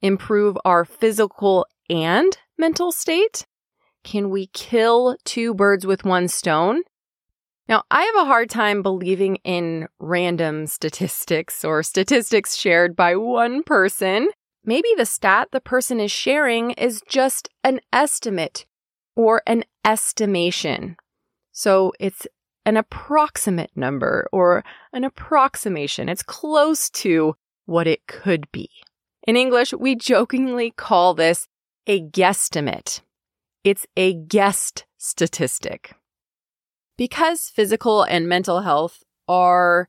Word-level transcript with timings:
improve 0.00 0.56
our 0.64 0.84
physical 0.84 1.66
and 1.88 2.36
mental 2.58 2.92
state? 2.92 3.46
Can 4.04 4.30
we 4.30 4.48
kill 4.48 5.16
two 5.24 5.54
birds 5.54 5.86
with 5.86 6.04
one 6.04 6.28
stone? 6.28 6.82
Now, 7.68 7.84
I 7.90 8.02
have 8.02 8.16
a 8.16 8.26
hard 8.26 8.50
time 8.50 8.82
believing 8.82 9.36
in 9.44 9.88
random 10.00 10.66
statistics 10.66 11.64
or 11.64 11.82
statistics 11.82 12.56
shared 12.56 12.96
by 12.96 13.16
one 13.16 13.62
person. 13.62 14.28
Maybe 14.64 14.88
the 14.96 15.06
stat 15.06 15.48
the 15.50 15.60
person 15.60 16.00
is 16.00 16.12
sharing 16.12 16.72
is 16.72 17.02
just 17.08 17.48
an 17.64 17.80
estimate 17.92 18.66
or 19.16 19.42
an 19.46 19.64
estimation. 19.84 20.96
So 21.50 21.92
it's 21.98 22.26
an 22.64 22.76
approximate 22.76 23.72
number 23.74 24.28
or 24.32 24.64
an 24.92 25.04
approximation. 25.04 26.08
It's 26.08 26.22
close 26.22 26.88
to 26.90 27.34
what 27.66 27.86
it 27.86 28.06
could 28.06 28.50
be. 28.52 28.70
In 29.26 29.36
English, 29.36 29.72
we 29.72 29.94
jokingly 29.94 30.70
call 30.70 31.14
this 31.14 31.48
a 31.86 32.00
guesstimate. 32.00 33.00
It's 33.64 33.86
a 33.96 34.14
guessed 34.14 34.84
statistic. 34.96 35.94
Because 36.96 37.48
physical 37.48 38.02
and 38.02 38.28
mental 38.28 38.60
health 38.60 39.02
are 39.28 39.88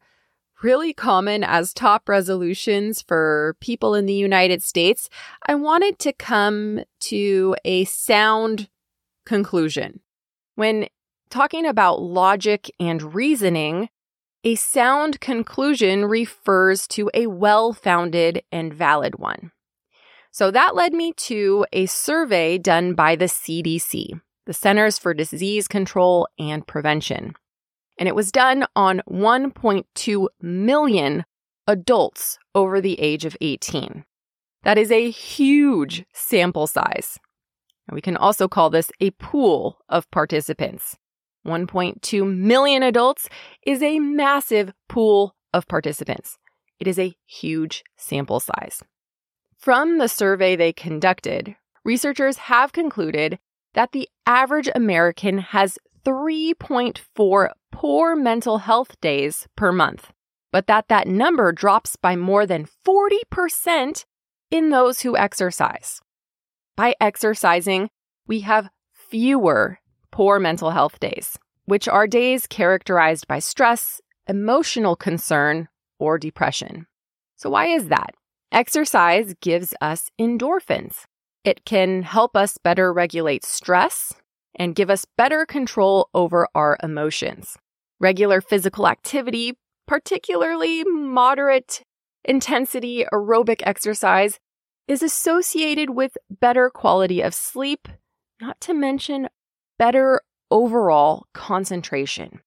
really 0.64 0.94
common 0.94 1.44
as 1.44 1.74
top 1.74 2.08
resolutions 2.08 3.02
for 3.02 3.56
people 3.60 3.94
in 3.94 4.06
the 4.06 4.14
United 4.14 4.64
States, 4.64 5.10
I 5.46 5.56
wanted 5.56 6.00
to 6.00 6.14
come 6.14 6.84
to 7.02 7.56
a 7.66 7.86
sound 7.86 8.70
conclusion. 9.26 10.00
When 10.56 10.88
talking 11.30 11.66
about 11.66 12.02
logic 12.02 12.72
and 12.80 13.14
reasoning, 13.14 13.90
a 14.44 14.56
sound 14.56 15.20
conclusion 15.20 16.06
refers 16.06 16.88
to 16.90 17.10
a 17.14 17.28
well 17.28 17.74
founded 17.74 18.44
and 18.52 18.74
valid 18.74 19.20
one. 19.20 19.52
So 20.32 20.52
that 20.52 20.76
led 20.76 20.94
me 20.94 21.14
to 21.14 21.66
a 21.72 21.86
survey 21.86 22.58
done 22.58 22.94
by 22.94 23.16
the 23.16 23.26
CDC, 23.26 24.20
the 24.46 24.54
Centers 24.54 24.98
for 24.98 25.14
Disease 25.14 25.68
Control 25.68 26.28
and 26.40 26.66
Prevention. 26.66 27.36
And 27.98 28.08
it 28.08 28.16
was 28.16 28.32
done 28.32 28.66
on 28.76 29.02
1.2 29.10 30.28
million 30.42 31.26
adults 31.68 32.38
over 32.56 32.82
the 32.82 33.00
age 33.00 33.26
of 33.26 33.38
18. 33.40 34.04
That 34.64 34.78
is 34.78 34.92
a 34.92 35.10
huge 35.10 36.06
sample 36.14 36.68
size. 36.68 37.20
We 37.92 38.02
can 38.02 38.18
also 38.18 38.48
call 38.48 38.70
this 38.70 38.92
a 39.00 39.12
pool 39.12 39.80
of 39.90 40.10
participants. 40.10 40.98
1.2 41.46 42.36
million 42.36 42.84
adults 42.84 43.28
is 43.66 43.84
a 43.84 44.00
massive 44.00 44.74
pool 44.88 45.36
of 45.54 45.68
participants. 45.68 46.38
It 46.80 46.88
is 46.88 46.98
a 46.98 47.14
huge 47.26 47.84
sample 47.98 48.40
size. 48.40 48.82
From 49.58 49.98
the 49.98 50.08
survey 50.08 50.56
they 50.56 50.74
conducted, 50.74 51.56
researchers 51.84 52.38
have 52.38 52.72
concluded 52.72 53.40
that 53.74 53.92
the 53.92 54.08
average 54.26 54.70
American 54.74 55.38
has 55.40 55.78
3.4 56.06 57.50
poor 57.72 58.16
mental 58.16 58.58
health 58.60 59.00
days 59.02 59.48
per 59.56 59.72
month, 59.72 60.12
but 60.52 60.68
that 60.68 60.88
that 60.90 61.08
number 61.08 61.52
drops 61.52 61.96
by 61.96 62.16
more 62.16 62.46
than 62.46 62.68
40% 62.86 64.06
in 64.52 64.70
those 64.70 65.02
who 65.02 65.18
exercise. 65.18 66.02
By 66.76 66.96
exercising, 67.00 67.90
we 68.28 68.42
have 68.42 68.70
fewer 68.94 69.80
poor 70.12 70.40
mental 70.40 70.72
health 70.72 71.00
days, 71.00 71.38
which 71.66 71.88
are 71.88 72.08
days 72.08 72.48
characterized 72.48 73.28
by 73.28 73.40
stress, 73.40 74.02
emotional 74.28 74.96
concern, 74.96 75.68
or 76.00 76.18
depression. 76.18 76.88
So, 77.36 77.50
why 77.50 77.68
is 77.68 77.88
that? 77.88 78.16
Exercise 78.52 79.34
gives 79.42 79.74
us 79.82 80.12
endorphins. 80.20 81.06
It 81.44 81.66
can 81.66 82.04
help 82.04 82.38
us 82.38 82.58
better 82.58 82.94
regulate 82.94 83.44
stress 83.44 84.14
and 84.56 84.76
give 84.76 84.90
us 84.90 85.06
better 85.18 85.46
control 85.46 86.10
over 86.14 86.48
our 86.54 86.78
emotions. 86.84 87.58
Regular 88.00 88.42
physical 88.42 88.88
activity, 88.88 89.58
particularly 89.88 90.84
moderate 90.84 91.84
intensity 92.24 93.06
aerobic 93.12 93.62
exercise, 93.66 94.40
is 94.88 95.02
associated 95.02 95.90
with 95.92 96.18
better 96.30 96.70
quality 96.70 97.22
of 97.22 97.34
sleep, 97.34 97.88
not 98.42 98.60
to 98.62 98.74
mention 98.74 99.30
better 99.80 100.22
overall 100.52 101.26
concentration. 101.34 102.42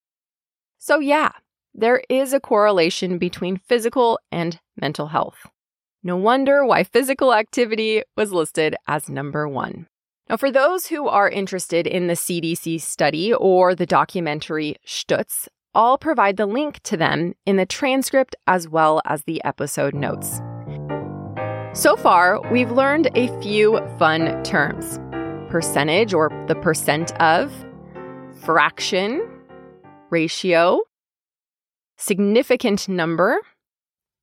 So, 0.79 0.99
yeah, 0.99 1.33
there 1.75 2.03
is 2.09 2.33
a 2.33 2.41
correlation 2.41 3.19
between 3.19 3.59
physical 3.59 4.19
and 4.31 4.59
mental 4.81 5.09
health. 5.09 5.47
No 6.03 6.17
wonder 6.17 6.65
why 6.65 6.85
physical 6.85 7.35
activity 7.35 8.03
was 8.17 8.33
listed 8.33 8.77
as 8.87 9.09
number 9.09 9.49
one. 9.49 9.89
Now, 10.29 10.37
for 10.37 10.51
those 10.51 10.87
who 10.87 11.07
are 11.07 11.31
interested 11.31 11.87
in 11.87 12.09
the 12.09 12.15
CDC 12.15 12.81
study 12.81 13.33
or 13.33 13.77
the 13.77 13.87
documentary 13.87 14.77
Stutz, 14.85 15.47
I'll 15.73 15.99
provide 15.99 16.37
the 16.37 16.47
link 16.47 16.81
to 16.85 16.97
them 16.97 17.35
in 17.45 17.57
the 17.57 17.67
transcript 17.67 18.35
as 18.49 18.69
well 18.69 19.01
as 19.05 19.23
the 19.23 19.45
episode 19.45 19.95
notes. 19.95 20.41
So 21.75 21.95
far, 21.95 22.41
we've 22.51 22.73
learned 22.73 23.11
a 23.15 23.29
few 23.41 23.79
fun 23.99 24.43
terms 24.43 24.99
percentage 25.49 26.13
or 26.13 26.31
the 26.49 26.57
percent 26.57 27.13
of, 27.21 27.53
fraction, 28.43 29.23
ratio, 30.11 30.81
significant 31.99 32.89
number, 32.89 33.39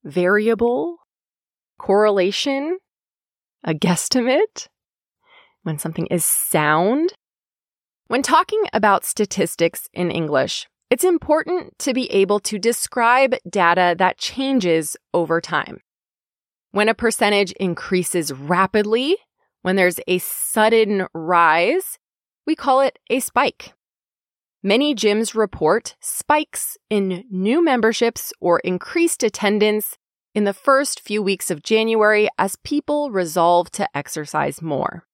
variable, 0.04 0.98
correlation, 1.80 2.78
a 3.64 3.74
guesstimate, 3.74 4.68
when 5.64 5.80
something 5.80 6.06
is 6.08 6.24
sound. 6.24 7.14
When 8.08 8.22
talking 8.22 8.64
about 8.74 9.06
statistics 9.06 9.90
in 9.94 10.12
English, 10.12 10.68
it's 10.90 11.04
important 11.04 11.80
to 11.80 11.94
be 11.94 12.12
able 12.12 12.40
to 12.42 12.60
describe 12.60 13.36
data 13.50 13.96
that 13.98 14.20
changes 14.20 14.96
over 15.14 15.42
time. 15.42 15.80
When 16.72 16.90
a 16.90 16.94
percentage 16.94 17.52
increases 17.54 18.32
rapidly, 18.32 19.18
when 19.64 19.76
there's 19.76 20.00
a 20.08 20.20
sudden 20.20 21.08
rise, 21.14 21.98
we 22.46 22.56
call 22.56 22.82
it 22.82 23.00
a 23.10 23.20
spike. 23.20 23.74
Many 24.62 24.94
gyms 24.94 25.36
report 25.36 25.96
spikes 26.00 26.78
in 26.90 27.26
new 27.30 27.64
memberships 27.64 28.32
or 28.40 28.60
increased 28.60 29.24
attendance 29.24 29.98
in 30.36 30.44
the 30.44 30.54
first 30.54 31.00
few 31.00 31.22
weeks 31.22 31.52
of 31.52 31.64
January 31.64 32.30
as 32.38 32.56
people 32.64 33.12
resolve 33.12 33.72
to 33.72 33.88
exercise 33.96 34.62
more. 34.62 35.06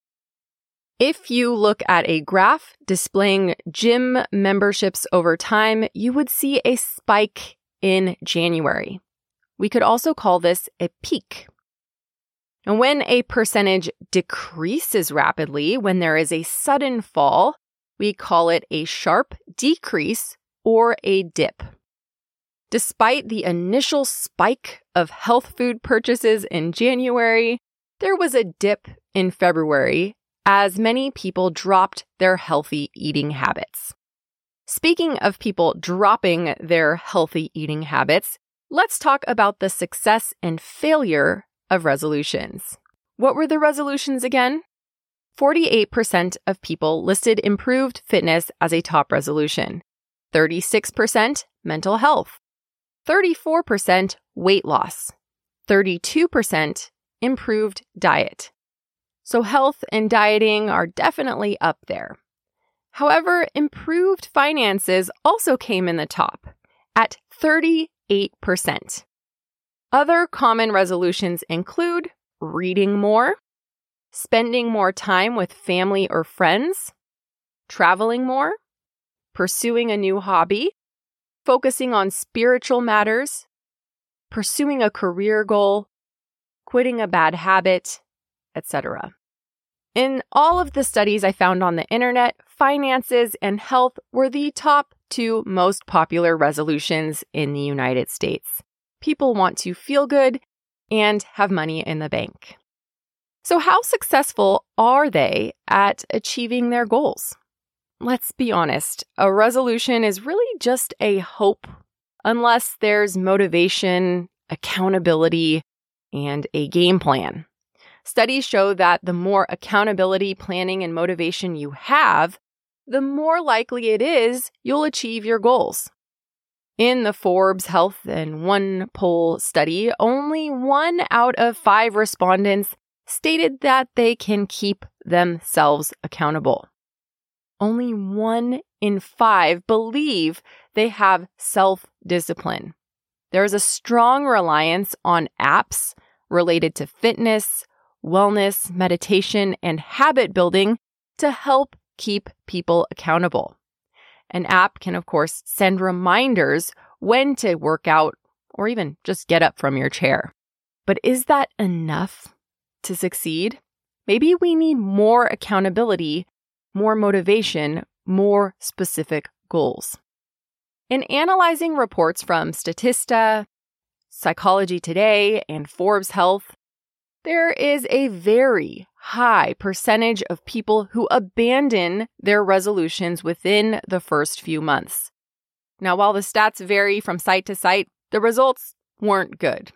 If 0.99 1.31
you 1.31 1.55
look 1.55 1.81
at 1.87 2.09
a 2.09 2.19
graph 2.19 2.75
displaying 2.85 3.55
gym 3.71 4.17
memberships 4.33 5.07
over 5.13 5.37
time, 5.37 5.87
you 5.93 6.11
would 6.11 6.29
see 6.29 6.61
a 6.65 6.75
spike 6.75 7.55
in 7.81 8.17
January. 8.21 8.99
We 9.57 9.69
could 9.69 9.81
also 9.81 10.13
call 10.13 10.41
this 10.41 10.67
a 10.81 10.89
peak. 11.01 11.47
And 12.65 12.79
when 12.79 13.01
a 13.03 13.23
percentage 13.23 13.89
decreases 14.11 15.09
rapidly, 15.09 15.77
when 15.77 15.99
there 15.99 16.17
is 16.17 16.33
a 16.33 16.43
sudden 16.43 16.99
fall, 16.99 17.55
we 17.97 18.11
call 18.11 18.49
it 18.49 18.65
a 18.69 18.83
sharp 18.83 19.35
decrease 19.55 20.35
or 20.65 20.97
a 21.05 21.23
dip. 21.23 21.63
Despite 22.71 23.29
the 23.29 23.45
initial 23.45 24.03
spike 24.03 24.81
of 24.93 25.11
health 25.11 25.53
food 25.55 25.81
purchases 25.81 26.43
in 26.43 26.73
January, 26.73 27.61
there 28.01 28.17
was 28.17 28.35
a 28.35 28.43
dip 28.43 28.89
in 29.13 29.31
February 29.31 30.17
as 30.51 30.79
many 30.79 31.11
people 31.11 31.51
dropped 31.51 32.07
their 32.17 32.35
healthy 32.35 32.89
eating 32.95 33.29
habits. 33.29 33.93
Speaking 34.65 35.15
of 35.19 35.37
people 35.37 35.75
dropping 35.79 36.55
their 36.59 36.95
healthy 36.95 37.51
eating 37.53 37.83
habits, 37.83 38.39
let's 38.71 38.97
talk 38.97 39.23
about 39.27 39.59
the 39.59 39.69
success 39.69 40.33
and 40.41 40.59
failure 40.59 41.45
of 41.69 41.85
resolutions. 41.85 42.79
What 43.15 43.35
were 43.35 43.45
the 43.45 43.59
resolutions 43.59 44.23
again? 44.23 44.63
48% 45.39 46.37
of 46.47 46.61
people 46.63 47.03
listed 47.03 47.39
improved 47.43 48.01
fitness 48.07 48.49
as 48.59 48.73
a 48.73 48.81
top 48.81 49.11
resolution, 49.11 49.83
36% 50.33 51.43
mental 51.63 51.97
health, 51.97 52.39
34% 53.07 54.15
weight 54.33 54.65
loss, 54.65 55.11
32% 55.67 56.89
improved 57.21 57.83
diet, 57.95 58.51
so 59.29 59.43
health 59.43 59.83
and 59.91 60.09
dieting 60.09 60.71
are 60.71 60.87
definitely 60.87 61.55
up 61.61 61.77
there. 61.85 62.17
However, 62.93 63.45
improved 63.53 64.25
finances 64.25 65.11
also 65.23 65.55
came 65.55 65.87
in 65.87 65.97
the 65.97 66.07
top 66.07 66.47
at 66.95 67.17
38%. 67.39 67.89
Other 69.91 70.25
common 70.25 70.71
resolutions 70.71 71.43
include 71.47 72.09
reading 72.41 72.97
more, 72.97 73.35
spending 74.11 74.67
more 74.71 74.91
time 74.91 75.35
with 75.35 75.53
family 75.53 76.09
or 76.09 76.23
friends, 76.23 76.93
traveling 77.67 78.25
more, 78.25 78.53
pursuing 79.35 79.91
a 79.91 79.97
new 79.97 80.19
hobby, 80.19 80.71
focusing 81.45 81.93
on 81.93 82.09
spiritual 82.09 82.81
matters, 82.81 83.45
pursuing 84.31 84.81
a 84.81 84.89
career 84.89 85.43
goal, 85.43 85.87
quitting 86.65 86.99
a 86.99 87.07
bad 87.07 87.35
habit, 87.35 88.01
etc. 88.55 89.13
In 89.95 90.21
all 90.31 90.59
of 90.59 90.73
the 90.73 90.83
studies 90.83 91.23
I 91.23 91.31
found 91.31 91.63
on 91.63 91.75
the 91.75 91.85
internet, 91.85 92.35
finances 92.47 93.35
and 93.41 93.59
health 93.59 93.97
were 94.13 94.29
the 94.29 94.51
top 94.51 94.93
two 95.09 95.43
most 95.45 95.85
popular 95.87 96.37
resolutions 96.37 97.23
in 97.33 97.53
the 97.53 97.61
United 97.61 98.09
States. 98.09 98.61
People 99.01 99.33
want 99.33 99.57
to 99.59 99.73
feel 99.73 100.05
good 100.05 100.39
and 100.91 101.23
have 101.33 101.49
money 101.49 101.81
in 101.81 101.99
the 101.99 102.09
bank. 102.09 102.57
So, 103.43 103.57
how 103.57 103.81
successful 103.81 104.65
are 104.77 105.09
they 105.09 105.53
at 105.67 106.03
achieving 106.11 106.69
their 106.69 106.85
goals? 106.85 107.35
Let's 107.99 108.31
be 108.31 108.51
honest, 108.51 109.03
a 109.17 109.33
resolution 109.33 110.03
is 110.03 110.25
really 110.25 110.59
just 110.59 110.93
a 110.99 111.19
hope 111.19 111.65
unless 112.23 112.77
there's 112.79 113.17
motivation, 113.17 114.29
accountability, 114.49 115.63
and 116.13 116.45
a 116.53 116.67
game 116.67 116.99
plan. 116.99 117.45
Studies 118.09 118.43
show 118.43 118.73
that 118.73 119.01
the 119.03 119.13
more 119.13 119.45
accountability, 119.49 120.33
planning, 120.33 120.83
and 120.83 120.95
motivation 120.95 121.55
you 121.55 121.69
have, 121.69 122.39
the 122.87 123.01
more 123.01 123.39
likely 123.39 123.89
it 123.89 124.01
is 124.01 124.49
you'll 124.63 124.83
achieve 124.83 125.25
your 125.25 125.37
goals. 125.37 125.91
In 126.79 127.03
the 127.03 127.13
Forbes 127.13 127.67
Health 127.67 127.99
and 128.07 128.43
One 128.43 128.89
poll 128.95 129.37
study, 129.37 129.91
only 129.99 130.49
one 130.49 131.01
out 131.11 131.35
of 131.35 131.55
five 131.55 131.95
respondents 131.95 132.75
stated 133.05 133.61
that 133.61 133.89
they 133.95 134.15
can 134.15 134.47
keep 134.47 134.87
themselves 135.05 135.93
accountable. 136.03 136.67
Only 137.59 137.93
one 137.93 138.61
in 138.81 138.99
five 138.99 139.67
believe 139.67 140.41
they 140.73 140.87
have 140.87 141.27
self 141.37 141.85
discipline. 142.07 142.73
There 143.31 143.43
is 143.43 143.53
a 143.53 143.59
strong 143.59 144.25
reliance 144.25 144.95
on 145.05 145.29
apps 145.39 145.93
related 146.31 146.73
to 146.73 146.87
fitness, 146.87 147.65
wellness, 148.05 148.71
meditation, 148.71 149.55
and 149.61 149.79
habit 149.79 150.33
building 150.33 150.79
to 151.17 151.31
help 151.31 151.75
keep 151.97 152.29
people 152.47 152.87
accountable. 152.91 153.57
An 154.31 154.45
app 154.45 154.79
can, 154.79 154.95
of 154.95 155.05
course, 155.05 155.41
send 155.45 155.81
reminders 155.81 156.71
when 156.99 157.35
to 157.37 157.55
work 157.55 157.87
out 157.87 158.15
or 158.53 158.67
even 158.67 158.97
just 159.03 159.27
get 159.27 159.41
up 159.41 159.57
from 159.57 159.77
your 159.77 159.89
chair. 159.89 160.33
But 160.85 160.99
is 161.03 161.25
that 161.25 161.49
enough 161.57 162.33
to 162.83 162.95
succeed? 162.95 163.59
Maybe 164.07 164.35
we 164.35 164.55
need 164.55 164.75
more 164.75 165.25
accountability, 165.25 166.25
more 166.73 166.95
motivation, 166.95 167.85
more 168.05 168.55
specific 168.59 169.29
goals. 169.49 169.97
In 170.89 171.03
analyzing 171.03 171.75
reports 171.75 172.23
from 172.23 172.51
Statista, 172.51 173.45
Psychology 174.09 174.79
Today, 174.79 175.43
and 175.47 175.69
Forbes 175.69 176.11
Health, 176.11 176.55
there 177.23 177.51
is 177.51 177.85
a 177.89 178.07
very 178.07 178.87
high 178.95 179.55
percentage 179.59 180.23
of 180.23 180.45
people 180.45 180.85
who 180.91 181.07
abandon 181.11 182.07
their 182.19 182.43
resolutions 182.43 183.23
within 183.23 183.81
the 183.87 183.99
first 183.99 184.41
few 184.41 184.61
months. 184.61 185.11
Now, 185.81 185.95
while 185.95 186.13
the 186.13 186.19
stats 186.19 186.63
vary 186.65 186.99
from 186.99 187.19
site 187.19 187.45
to 187.45 187.55
site, 187.55 187.87
the 188.11 188.21
results 188.21 188.75
weren't 188.99 189.39
good. 189.39 189.71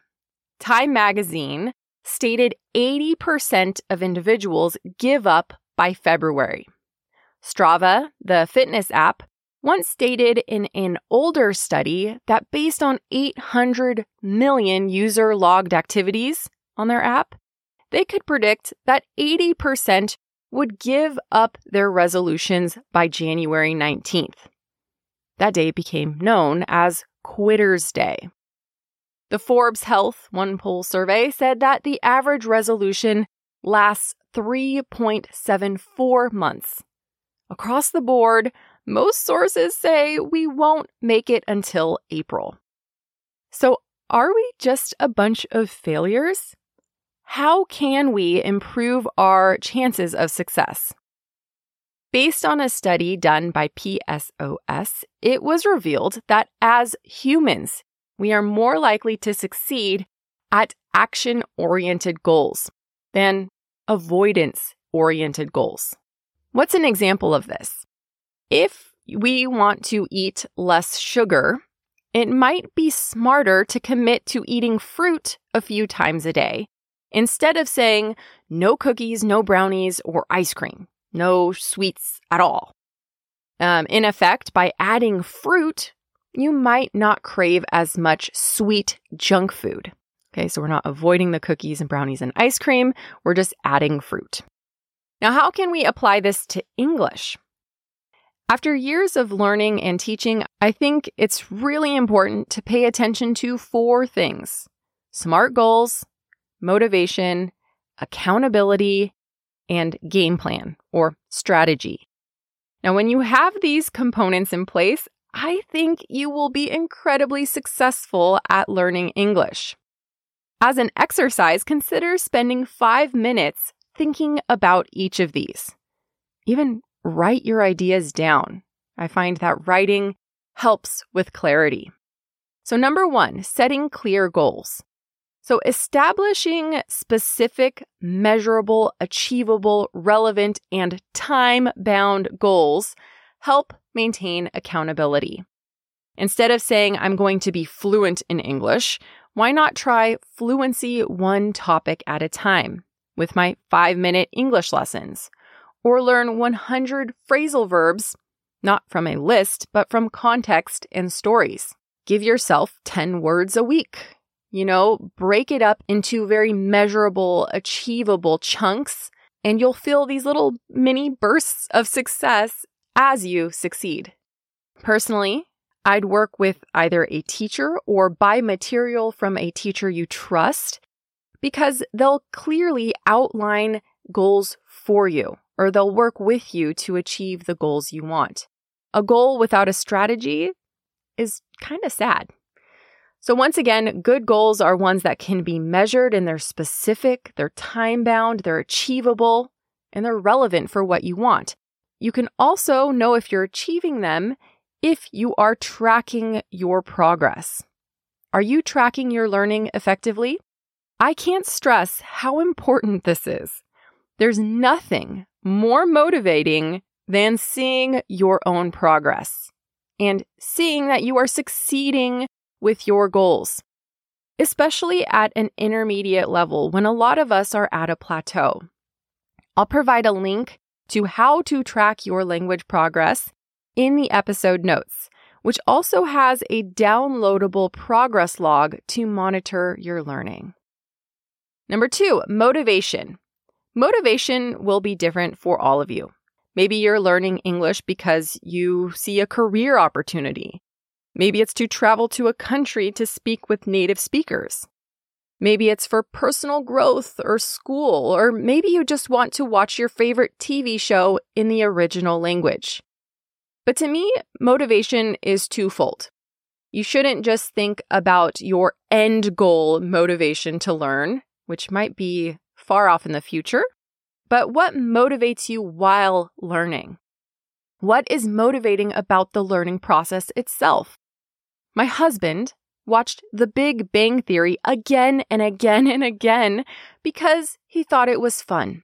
Time 0.59 0.93
magazine 0.93 1.73
stated 2.03 2.55
80% 2.75 3.79
of 3.89 4.03
individuals 4.03 4.77
give 4.97 5.25
up 5.25 5.53
by 5.77 5.93
February. 5.93 6.65
Strava, 7.43 8.09
the 8.23 8.47
fitness 8.49 8.91
app, 8.91 9.23
once 9.61 9.87
stated 9.87 10.41
in 10.47 10.67
an 10.73 10.97
older 11.09 11.53
study 11.53 12.17
that 12.27 12.45
based 12.51 12.83
on 12.83 12.99
800 13.11 14.05
million 14.21 14.89
user 14.89 15.35
logged 15.35 15.73
activities 15.73 16.49
on 16.77 16.87
their 16.87 17.03
app, 17.03 17.35
they 17.91 18.05
could 18.05 18.25
predict 18.25 18.73
that 18.85 19.05
80% 19.19 20.17
would 20.51 20.79
give 20.79 21.19
up 21.31 21.57
their 21.65 21.91
resolutions 21.91 22.77
by 22.91 23.07
January 23.07 23.73
19th. 23.73 24.47
That 25.37 25.53
day 25.53 25.71
became 25.71 26.17
known 26.19 26.63
as 26.67 27.05
Quitter's 27.23 27.91
Day. 27.91 28.29
The 29.29 29.39
Forbes 29.39 29.83
Health 29.83 30.27
One 30.31 30.57
Poll 30.59 30.83
survey 30.83 31.31
said 31.31 31.59
that 31.61 31.83
the 31.83 31.99
average 32.03 32.45
resolution 32.45 33.25
lasts 33.63 34.13
3.74 34.35 36.31
months. 36.31 36.83
Across 37.49 37.91
the 37.91 38.01
board, 38.01 38.51
most 38.85 39.25
sources 39.25 39.75
say 39.75 40.19
we 40.19 40.45
won't 40.45 40.89
make 41.01 41.29
it 41.29 41.43
until 41.47 41.99
April. 42.11 42.57
So, 43.51 43.77
are 44.09 44.33
we 44.33 44.51
just 44.59 44.93
a 44.99 45.07
bunch 45.07 45.45
of 45.51 45.69
failures? 45.69 46.55
How 47.23 47.65
can 47.65 48.11
we 48.11 48.43
improve 48.43 49.07
our 49.17 49.57
chances 49.57 50.13
of 50.13 50.29
success? 50.29 50.93
Based 52.11 52.45
on 52.45 52.61
a 52.61 52.69
study 52.69 53.17
done 53.17 53.49
by 53.49 53.69
Ipsos, 53.75 55.03
it 55.21 55.41
was 55.41 55.65
revealed 55.65 56.19
that 56.27 56.49
as 56.61 56.95
humans, 57.03 57.83
we 58.19 58.31
are 58.31 58.43
more 58.43 58.77
likely 58.77 59.17
to 59.17 59.33
succeed 59.33 60.05
at 60.51 60.75
action 60.93 61.41
oriented 61.57 62.21
goals 62.21 62.69
than 63.13 63.49
avoidance 63.87 64.75
oriented 64.91 65.51
goals. 65.51 65.95
What's 66.51 66.75
an 66.75 66.85
example 66.85 67.33
of 67.33 67.47
this? 67.47 67.83
If 68.51 68.91
we 69.07 69.47
want 69.47 69.83
to 69.85 70.05
eat 70.11 70.45
less 70.55 70.99
sugar, 70.99 71.61
it 72.13 72.29
might 72.29 72.75
be 72.75 72.91
smarter 72.91 73.65
to 73.65 73.79
commit 73.79 74.27
to 74.27 74.45
eating 74.47 74.77
fruit 74.77 75.39
a 75.55 75.61
few 75.61 75.87
times 75.87 76.27
a 76.27 76.33
day 76.33 76.67
instead 77.13 77.57
of 77.57 77.67
saying 77.67 78.15
no 78.49 78.75
cookies, 78.75 79.23
no 79.23 79.43
brownies, 79.43 80.01
or 80.05 80.25
ice 80.29 80.53
cream, 80.53 80.87
no 81.13 81.51
sweets 81.51 82.19
at 82.31 82.41
all. 82.41 82.73
Um, 83.59 83.85
in 83.89 84.03
effect, 84.05 84.53
by 84.53 84.71
adding 84.79 85.21
fruit, 85.21 85.93
you 86.33 86.51
might 86.51 86.89
not 86.93 87.23
crave 87.23 87.63
as 87.71 87.97
much 87.97 88.29
sweet 88.33 88.99
junk 89.15 89.51
food. 89.51 89.91
Okay, 90.33 90.47
so 90.47 90.61
we're 90.61 90.67
not 90.67 90.85
avoiding 90.85 91.31
the 91.31 91.39
cookies 91.39 91.79
and 91.79 91.89
brownies 91.89 92.21
and 92.21 92.31
ice 92.35 92.57
cream, 92.57 92.93
we're 93.23 93.35
just 93.35 93.53
adding 93.63 93.99
fruit. 93.99 94.41
Now, 95.21 95.31
how 95.31 95.51
can 95.51 95.71
we 95.71 95.85
apply 95.85 96.19
this 96.19 96.45
to 96.47 96.63
English? 96.75 97.37
After 98.49 98.75
years 98.75 99.15
of 99.15 99.31
learning 99.31 99.81
and 99.81 99.99
teaching, 99.99 100.43
I 100.59 100.71
think 100.71 101.09
it's 101.17 101.51
really 101.51 101.95
important 101.95 102.49
to 102.51 102.61
pay 102.61 102.85
attention 102.85 103.33
to 103.35 103.57
four 103.57 104.05
things 104.05 104.67
SMART 105.11 105.53
goals, 105.53 106.05
motivation, 106.63 107.51
accountability, 107.99 109.13
and 109.69 109.97
game 110.09 110.37
plan 110.37 110.75
or 110.91 111.15
strategy. 111.29 112.07
Now, 112.83 112.95
when 112.95 113.07
you 113.07 113.19
have 113.21 113.53
these 113.61 113.89
components 113.89 114.51
in 114.51 114.65
place, 114.65 115.07
I 115.33 115.61
think 115.69 116.05
you 116.09 116.29
will 116.29 116.49
be 116.49 116.69
incredibly 116.69 117.45
successful 117.45 118.39
at 118.49 118.69
learning 118.69 119.09
English. 119.09 119.75
As 120.61 120.77
an 120.77 120.91
exercise, 120.95 121.63
consider 121.63 122.17
spending 122.17 122.65
five 122.65 123.13
minutes 123.13 123.73
thinking 123.95 124.39
about 124.47 124.87
each 124.93 125.19
of 125.19 125.31
these. 125.31 125.71
Even 126.45 126.81
write 127.03 127.45
your 127.45 127.61
ideas 127.61 128.11
down. 128.11 128.63
I 128.97 129.07
find 129.07 129.37
that 129.37 129.67
writing 129.67 130.15
helps 130.55 131.03
with 131.13 131.33
clarity. 131.33 131.91
So, 132.63 132.77
number 132.77 133.07
one, 133.07 133.43
setting 133.43 133.89
clear 133.89 134.29
goals. 134.29 134.83
So, 135.45 135.59
establishing 135.65 136.81
specific, 136.87 137.83
measurable, 137.99 138.93
achievable, 139.01 139.89
relevant, 139.93 140.61
and 140.71 141.01
time 141.13 141.67
bound 141.75 142.29
goals 142.39 142.95
help 143.39 143.73
maintain 143.93 144.49
accountability. 144.53 145.43
Instead 146.17 146.49
of 146.49 146.61
saying, 146.61 146.97
I'm 146.97 147.17
going 147.17 147.41
to 147.41 147.51
be 147.51 147.65
fluent 147.65 148.23
in 148.29 148.39
English, 148.39 149.01
why 149.33 149.51
not 149.51 149.75
try 149.75 150.15
fluency 150.21 151.01
one 151.01 151.51
topic 151.51 152.03
at 152.07 152.21
a 152.21 152.29
time 152.29 152.85
with 153.17 153.35
my 153.35 153.57
five 153.69 153.97
minute 153.97 154.29
English 154.31 154.71
lessons? 154.71 155.29
Or 155.83 156.01
learn 156.01 156.37
100 156.37 157.13
phrasal 157.29 157.67
verbs, 157.67 158.15
not 158.61 158.83
from 158.87 159.07
a 159.07 159.17
list, 159.17 159.67
but 159.73 159.89
from 159.89 160.09
context 160.09 160.87
and 160.89 161.11
stories. 161.11 161.75
Give 162.05 162.23
yourself 162.23 162.79
10 162.85 163.19
words 163.19 163.57
a 163.57 163.63
week 163.63 164.15
you 164.53 164.63
know, 164.63 165.11
break 165.17 165.51
it 165.51 165.63
up 165.63 165.83
into 165.87 166.27
very 166.27 166.53
measurable, 166.53 167.49
achievable 167.51 168.37
chunks, 168.37 169.09
and 169.43 169.59
you'll 169.59 169.73
feel 169.73 170.05
these 170.05 170.25
little 170.25 170.53
mini 170.69 171.09
bursts 171.09 171.67
of 171.71 171.87
success 171.87 172.63
as 172.95 173.25
you 173.25 173.49
succeed. 173.49 174.13
Personally, 174.83 175.45
I'd 175.83 176.05
work 176.05 176.37
with 176.37 176.63
either 176.75 177.07
a 177.09 177.23
teacher 177.23 177.79
or 177.87 178.11
buy 178.11 178.41
material 178.41 179.11
from 179.11 179.39
a 179.39 179.49
teacher 179.49 179.89
you 179.89 180.05
trust 180.05 180.79
because 181.41 181.81
they'll 181.91 182.23
clearly 182.31 182.93
outline 183.07 183.81
goals 184.11 184.55
for 184.65 185.07
you 185.07 185.37
or 185.57 185.71
they'll 185.71 185.93
work 185.93 186.19
with 186.19 186.53
you 186.53 186.75
to 186.75 186.95
achieve 186.95 187.45
the 187.45 187.55
goals 187.55 187.91
you 187.91 188.03
want. 188.03 188.47
A 188.93 189.01
goal 189.01 189.39
without 189.39 189.67
a 189.67 189.73
strategy 189.73 190.51
is 191.17 191.41
kind 191.59 191.81
of 191.83 191.91
sad. 191.91 192.29
So, 193.23 193.33
once 193.33 193.57
again, 193.57 194.01
good 194.01 194.25
goals 194.25 194.59
are 194.59 194.75
ones 194.75 195.03
that 195.03 195.17
can 195.17 195.43
be 195.43 195.57
measured 195.57 196.13
and 196.13 196.27
they're 196.27 196.37
specific, 196.37 197.31
they're 197.37 197.51
time 197.51 198.03
bound, 198.03 198.41
they're 198.41 198.59
achievable, 198.59 199.49
and 199.93 200.03
they're 200.03 200.17
relevant 200.17 200.69
for 200.69 200.83
what 200.83 201.05
you 201.05 201.15
want. 201.15 201.55
You 202.01 202.11
can 202.11 202.27
also 202.37 202.91
know 202.91 203.13
if 203.13 203.31
you're 203.31 203.43
achieving 203.43 204.01
them 204.01 204.35
if 204.81 205.07
you 205.13 205.33
are 205.35 205.55
tracking 205.55 206.41
your 206.51 206.81
progress. 206.81 207.63
Are 208.33 208.41
you 208.41 208.61
tracking 208.61 209.09
your 209.09 209.29
learning 209.29 209.69
effectively? 209.73 210.37
I 210.99 211.13
can't 211.13 211.45
stress 211.45 212.01
how 212.01 212.41
important 212.41 213.05
this 213.05 213.25
is. 213.25 213.63
There's 214.19 214.37
nothing 214.37 215.27
more 215.45 215.85
motivating 215.85 216.81
than 217.07 217.37
seeing 217.37 218.01
your 218.09 218.41
own 218.45 218.69
progress 218.73 219.49
and 219.97 220.25
seeing 220.41 220.87
that 220.87 221.03
you 221.03 221.15
are 221.15 221.27
succeeding 221.27 222.27
with 222.63 222.87
your 222.87 223.09
goals, 223.09 223.61
especially 224.39 225.05
at 225.07 225.33
an 225.35 225.49
intermediate 225.57 226.29
level 226.29 226.71
when 226.71 226.85
a 226.85 226.93
lot 226.93 227.19
of 227.19 227.31
us 227.31 227.53
are 227.53 227.69
at 227.73 227.89
a 227.89 227.95
plateau. 227.95 228.61
I'll 229.57 229.67
provide 229.67 230.05
a 230.05 230.13
link 230.13 230.59
to 230.87 231.03
how 231.03 231.41
to 231.43 231.63
track 231.63 232.05
your 232.05 232.23
language 232.23 232.67
progress 232.67 233.31
in 233.75 233.95
the 233.97 234.09
episode 234.09 234.63
notes, 234.63 235.09
which 235.41 235.59
also 235.67 236.05
has 236.05 236.43
a 236.49 236.63
downloadable 236.63 237.71
progress 237.71 238.39
log 238.39 238.77
to 238.87 239.05
monitor 239.05 239.77
your 239.79 240.01
learning. 240.01 240.53
Number 241.67 241.87
two, 241.87 242.23
motivation. 242.29 243.17
Motivation 243.75 244.63
will 244.63 244.79
be 244.79 244.95
different 244.95 245.37
for 245.37 245.59
all 245.59 245.81
of 245.81 245.91
you. 245.91 246.11
Maybe 246.55 246.77
you're 246.77 246.99
learning 246.99 247.39
English 247.39 247.81
because 247.81 248.39
you 248.41 248.91
see 248.91 249.19
a 249.19 249.27
career 249.27 249.77
opportunity. 249.77 250.61
Maybe 251.15 251.41
it's 251.41 251.53
to 251.55 251.67
travel 251.67 252.09
to 252.09 252.27
a 252.27 252.33
country 252.33 252.91
to 252.93 253.05
speak 253.05 253.49
with 253.49 253.67
native 253.67 253.99
speakers. 253.99 254.67
Maybe 255.39 255.69
it's 255.69 255.85
for 255.85 256.03
personal 256.03 256.61
growth 256.61 257.19
or 257.23 257.37
school, 257.37 258.15
or 258.15 258.31
maybe 258.31 258.69
you 258.69 258.83
just 258.83 259.09
want 259.09 259.33
to 259.33 259.45
watch 259.45 259.77
your 259.77 259.89
favorite 259.89 260.37
TV 260.39 260.79
show 260.79 261.19
in 261.35 261.49
the 261.49 261.63
original 261.63 262.19
language. 262.19 262.81
But 263.65 263.75
to 263.77 263.87
me, 263.87 264.11
motivation 264.39 265.17
is 265.21 265.47
twofold. 265.47 266.09
You 266.71 266.83
shouldn't 266.83 267.25
just 267.25 267.53
think 267.53 267.81
about 267.91 268.41
your 268.41 268.73
end 268.89 269.35
goal 269.35 269.79
motivation 269.79 270.59
to 270.59 270.73
learn, 270.73 271.21
which 271.45 271.69
might 271.69 271.95
be 271.95 272.37
far 272.55 272.87
off 272.87 273.05
in 273.05 273.11
the 273.11 273.21
future, 273.21 273.63
but 274.29 274.51
what 274.51 274.73
motivates 274.73 275.49
you 275.49 275.61
while 275.61 276.31
learning? 276.41 276.97
What 277.79 278.07
is 278.09 278.25
motivating 278.25 278.93
about 278.93 279.33
the 279.33 279.43
learning 279.43 279.79
process 279.79 280.31
itself? 280.35 280.97
My 281.75 281.85
husband 281.85 282.53
watched 282.85 283.23
The 283.31 283.47
Big 283.47 283.91
Bang 283.91 284.21
Theory 284.21 284.57
again 284.63 285.23
and 285.29 285.41
again 285.41 285.87
and 285.87 286.03
again 286.03 286.65
because 287.01 287.57
he 287.65 287.83
thought 287.83 288.09
it 288.09 288.21
was 288.21 288.41
fun. 288.41 288.83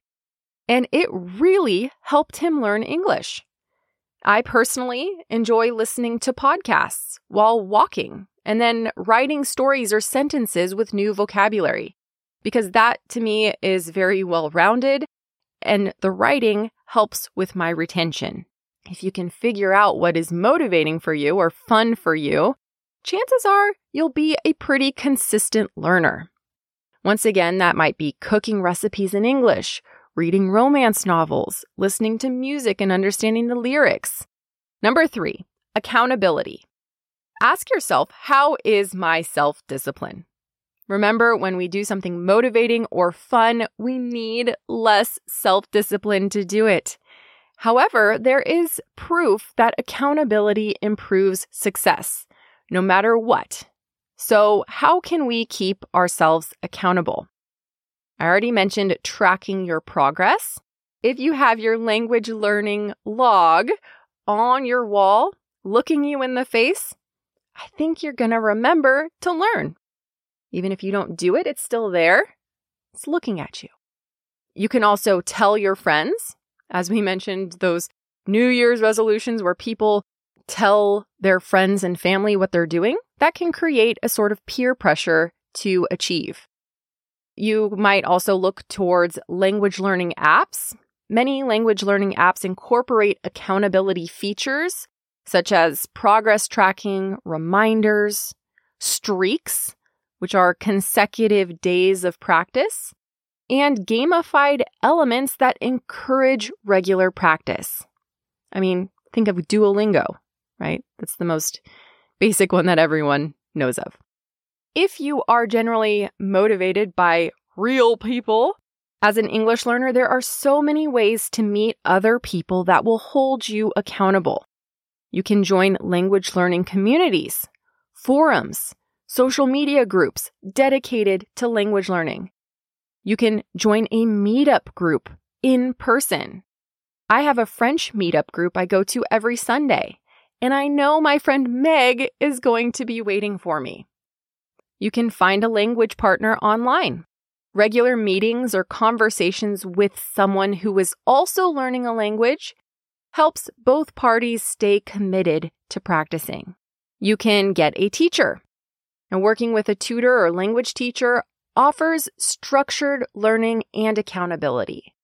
And 0.68 0.88
it 0.90 1.08
really 1.12 1.92
helped 2.02 2.38
him 2.38 2.60
learn 2.60 2.82
English. 2.82 3.44
I 4.24 4.42
personally 4.42 5.10
enjoy 5.28 5.72
listening 5.72 6.18
to 6.20 6.32
podcasts 6.32 7.18
while 7.28 7.60
walking 7.60 8.26
and 8.44 8.60
then 8.60 8.90
writing 8.96 9.44
stories 9.44 9.92
or 9.92 10.00
sentences 10.00 10.74
with 10.74 10.92
new 10.92 11.14
vocabulary 11.14 11.96
because 12.42 12.72
that 12.72 13.00
to 13.10 13.20
me 13.20 13.54
is 13.62 13.90
very 13.90 14.24
well 14.24 14.50
rounded 14.50 15.04
and 15.62 15.92
the 16.00 16.10
writing 16.10 16.70
helps 16.86 17.28
with 17.34 17.54
my 17.54 17.70
retention. 17.70 18.46
If 18.90 19.04
you 19.04 19.12
can 19.12 19.30
figure 19.30 19.72
out 19.72 19.98
what 19.98 20.16
is 20.16 20.32
motivating 20.32 21.00
for 21.00 21.14
you 21.14 21.36
or 21.36 21.50
fun 21.50 21.94
for 21.94 22.14
you, 22.14 22.56
chances 23.02 23.44
are 23.46 23.72
you'll 23.92 24.10
be 24.10 24.36
a 24.44 24.52
pretty 24.54 24.92
consistent 24.92 25.70
learner. 25.76 26.30
Once 27.02 27.24
again, 27.24 27.58
that 27.58 27.76
might 27.76 27.96
be 27.96 28.16
cooking 28.20 28.60
recipes 28.60 29.14
in 29.14 29.24
English, 29.24 29.82
reading 30.14 30.50
romance 30.50 31.06
novels, 31.06 31.64
listening 31.76 32.18
to 32.18 32.28
music 32.28 32.80
and 32.80 32.92
understanding 32.92 33.46
the 33.46 33.54
lyrics. 33.54 34.26
Number 34.82 35.06
three, 35.06 35.46
accountability. 35.74 36.64
Ask 37.42 37.70
yourself, 37.70 38.10
how 38.12 38.56
is 38.64 38.94
my 38.94 39.22
self 39.22 39.62
discipline? 39.66 40.26
Remember, 40.88 41.36
when 41.36 41.56
we 41.56 41.68
do 41.68 41.84
something 41.84 42.24
motivating 42.24 42.84
or 42.90 43.12
fun, 43.12 43.66
we 43.78 43.96
need 43.98 44.54
less 44.68 45.18
self 45.26 45.70
discipline 45.70 46.28
to 46.30 46.44
do 46.44 46.66
it. 46.66 46.98
However, 47.58 48.18
there 48.18 48.40
is 48.40 48.80
proof 48.96 49.52
that 49.56 49.74
accountability 49.78 50.74
improves 50.82 51.46
success 51.50 52.26
no 52.70 52.80
matter 52.80 53.18
what. 53.18 53.64
So, 54.16 54.64
how 54.68 55.00
can 55.00 55.26
we 55.26 55.46
keep 55.46 55.84
ourselves 55.94 56.52
accountable? 56.62 57.26
I 58.18 58.26
already 58.26 58.52
mentioned 58.52 58.96
tracking 59.02 59.64
your 59.64 59.80
progress. 59.80 60.60
If 61.02 61.18
you 61.18 61.32
have 61.32 61.58
your 61.58 61.78
language 61.78 62.28
learning 62.28 62.92
log 63.04 63.70
on 64.26 64.66
your 64.66 64.86
wall 64.86 65.32
looking 65.64 66.04
you 66.04 66.22
in 66.22 66.34
the 66.34 66.44
face, 66.44 66.94
I 67.56 67.66
think 67.76 68.02
you're 68.02 68.12
going 68.12 68.30
to 68.30 68.40
remember 68.40 69.08
to 69.22 69.32
learn. 69.32 69.76
Even 70.52 70.72
if 70.72 70.82
you 70.82 70.92
don't 70.92 71.16
do 71.16 71.34
it, 71.34 71.46
it's 71.46 71.62
still 71.62 71.90
there. 71.90 72.34
It's 72.92 73.06
looking 73.06 73.40
at 73.40 73.62
you. 73.62 73.68
You 74.54 74.68
can 74.68 74.84
also 74.84 75.20
tell 75.20 75.56
your 75.56 75.76
friends, 75.76 76.36
as 76.70 76.90
we 76.90 77.00
mentioned, 77.00 77.56
those 77.60 77.88
New 78.26 78.46
Year's 78.46 78.80
resolutions 78.80 79.42
where 79.42 79.54
people 79.54 80.02
tell 80.50 81.06
their 81.20 81.38
friends 81.38 81.84
and 81.84 81.98
family 81.98 82.36
what 82.36 82.50
they're 82.50 82.66
doing, 82.66 82.96
that 83.18 83.34
can 83.34 83.52
create 83.52 83.98
a 84.02 84.08
sort 84.08 84.32
of 84.32 84.44
peer 84.46 84.74
pressure 84.74 85.32
to 85.54 85.86
achieve. 85.90 86.48
You 87.36 87.72
might 87.76 88.04
also 88.04 88.34
look 88.34 88.66
towards 88.68 89.18
language 89.28 89.78
learning 89.78 90.14
apps. 90.18 90.74
Many 91.08 91.44
language 91.44 91.82
learning 91.82 92.14
apps 92.14 92.44
incorporate 92.44 93.18
accountability 93.24 94.06
features 94.06 94.88
such 95.24 95.52
as 95.52 95.86
progress 95.94 96.48
tracking, 96.48 97.16
reminders, 97.24 98.34
streaks, 98.80 99.76
which 100.18 100.34
are 100.34 100.54
consecutive 100.54 101.60
days 101.60 102.04
of 102.04 102.18
practice, 102.18 102.92
and 103.48 103.86
gamified 103.86 104.62
elements 104.82 105.36
that 105.36 105.56
encourage 105.60 106.50
regular 106.64 107.12
practice. 107.12 107.84
I 108.52 108.58
mean, 108.58 108.90
think 109.12 109.28
of 109.28 109.36
Duolingo 109.36 110.16
right? 110.60 110.84
That's 110.98 111.16
the 111.16 111.24
most 111.24 111.60
basic 112.18 112.52
one 112.52 112.66
that 112.66 112.78
everyone 112.78 113.34
knows 113.54 113.78
of. 113.78 113.96
If 114.74 115.00
you 115.00 115.22
are 115.26 115.46
generally 115.46 116.10
motivated 116.20 116.94
by 116.94 117.30
real 117.56 117.96
people, 117.96 118.54
as 119.02 119.16
an 119.16 119.28
English 119.28 119.64
learner, 119.64 119.92
there 119.92 120.08
are 120.08 120.20
so 120.20 120.60
many 120.60 120.86
ways 120.86 121.30
to 121.30 121.42
meet 121.42 121.76
other 121.84 122.18
people 122.18 122.64
that 122.64 122.84
will 122.84 122.98
hold 122.98 123.48
you 123.48 123.72
accountable. 123.74 124.46
You 125.10 125.22
can 125.22 125.42
join 125.42 125.78
language 125.80 126.36
learning 126.36 126.64
communities, 126.64 127.48
forums, 127.94 128.74
social 129.06 129.46
media 129.46 129.86
groups 129.86 130.30
dedicated 130.52 131.26
to 131.36 131.48
language 131.48 131.88
learning. 131.88 132.30
You 133.02 133.16
can 133.16 133.42
join 133.56 133.86
a 133.90 134.04
meetup 134.04 134.74
group 134.74 135.08
in 135.42 135.74
person. 135.74 136.42
I 137.08 137.22
have 137.22 137.38
a 137.38 137.46
French 137.46 137.92
meetup 137.94 138.30
group 138.32 138.56
I 138.56 138.66
go 138.66 138.84
to 138.84 139.04
every 139.10 139.36
Sunday 139.36 139.98
and 140.40 140.54
I 140.54 140.68
know 140.68 141.00
my 141.00 141.18
friend 141.18 141.62
Meg 141.62 142.08
is 142.18 142.40
going 142.40 142.72
to 142.72 142.84
be 142.84 143.02
waiting 143.02 143.38
for 143.38 143.60
me. 143.60 143.86
You 144.78 144.90
can 144.90 145.10
find 145.10 145.44
a 145.44 145.48
language 145.48 145.96
partner 145.96 146.36
online. 146.38 147.04
Regular 147.52 147.96
meetings 147.96 148.54
or 148.54 148.64
conversations 148.64 149.66
with 149.66 149.98
someone 149.98 150.54
who 150.54 150.78
is 150.78 150.94
also 151.06 151.48
learning 151.48 151.84
a 151.84 151.92
language 151.92 152.54
helps 153.12 153.50
both 153.58 153.94
parties 153.94 154.42
stay 154.42 154.80
committed 154.80 155.50
to 155.68 155.80
practicing. 155.80 156.54
You 157.00 157.16
can 157.16 157.52
get 157.52 157.74
a 157.76 157.88
teacher. 157.88 158.40
And 159.10 159.22
working 159.22 159.52
with 159.52 159.68
a 159.68 159.74
tutor 159.74 160.24
or 160.24 160.32
language 160.32 160.72
teacher 160.72 161.24
offers 161.56 162.08
structured 162.16 163.04
learning 163.14 163.64
and 163.74 163.98
accountability. 163.98 164.94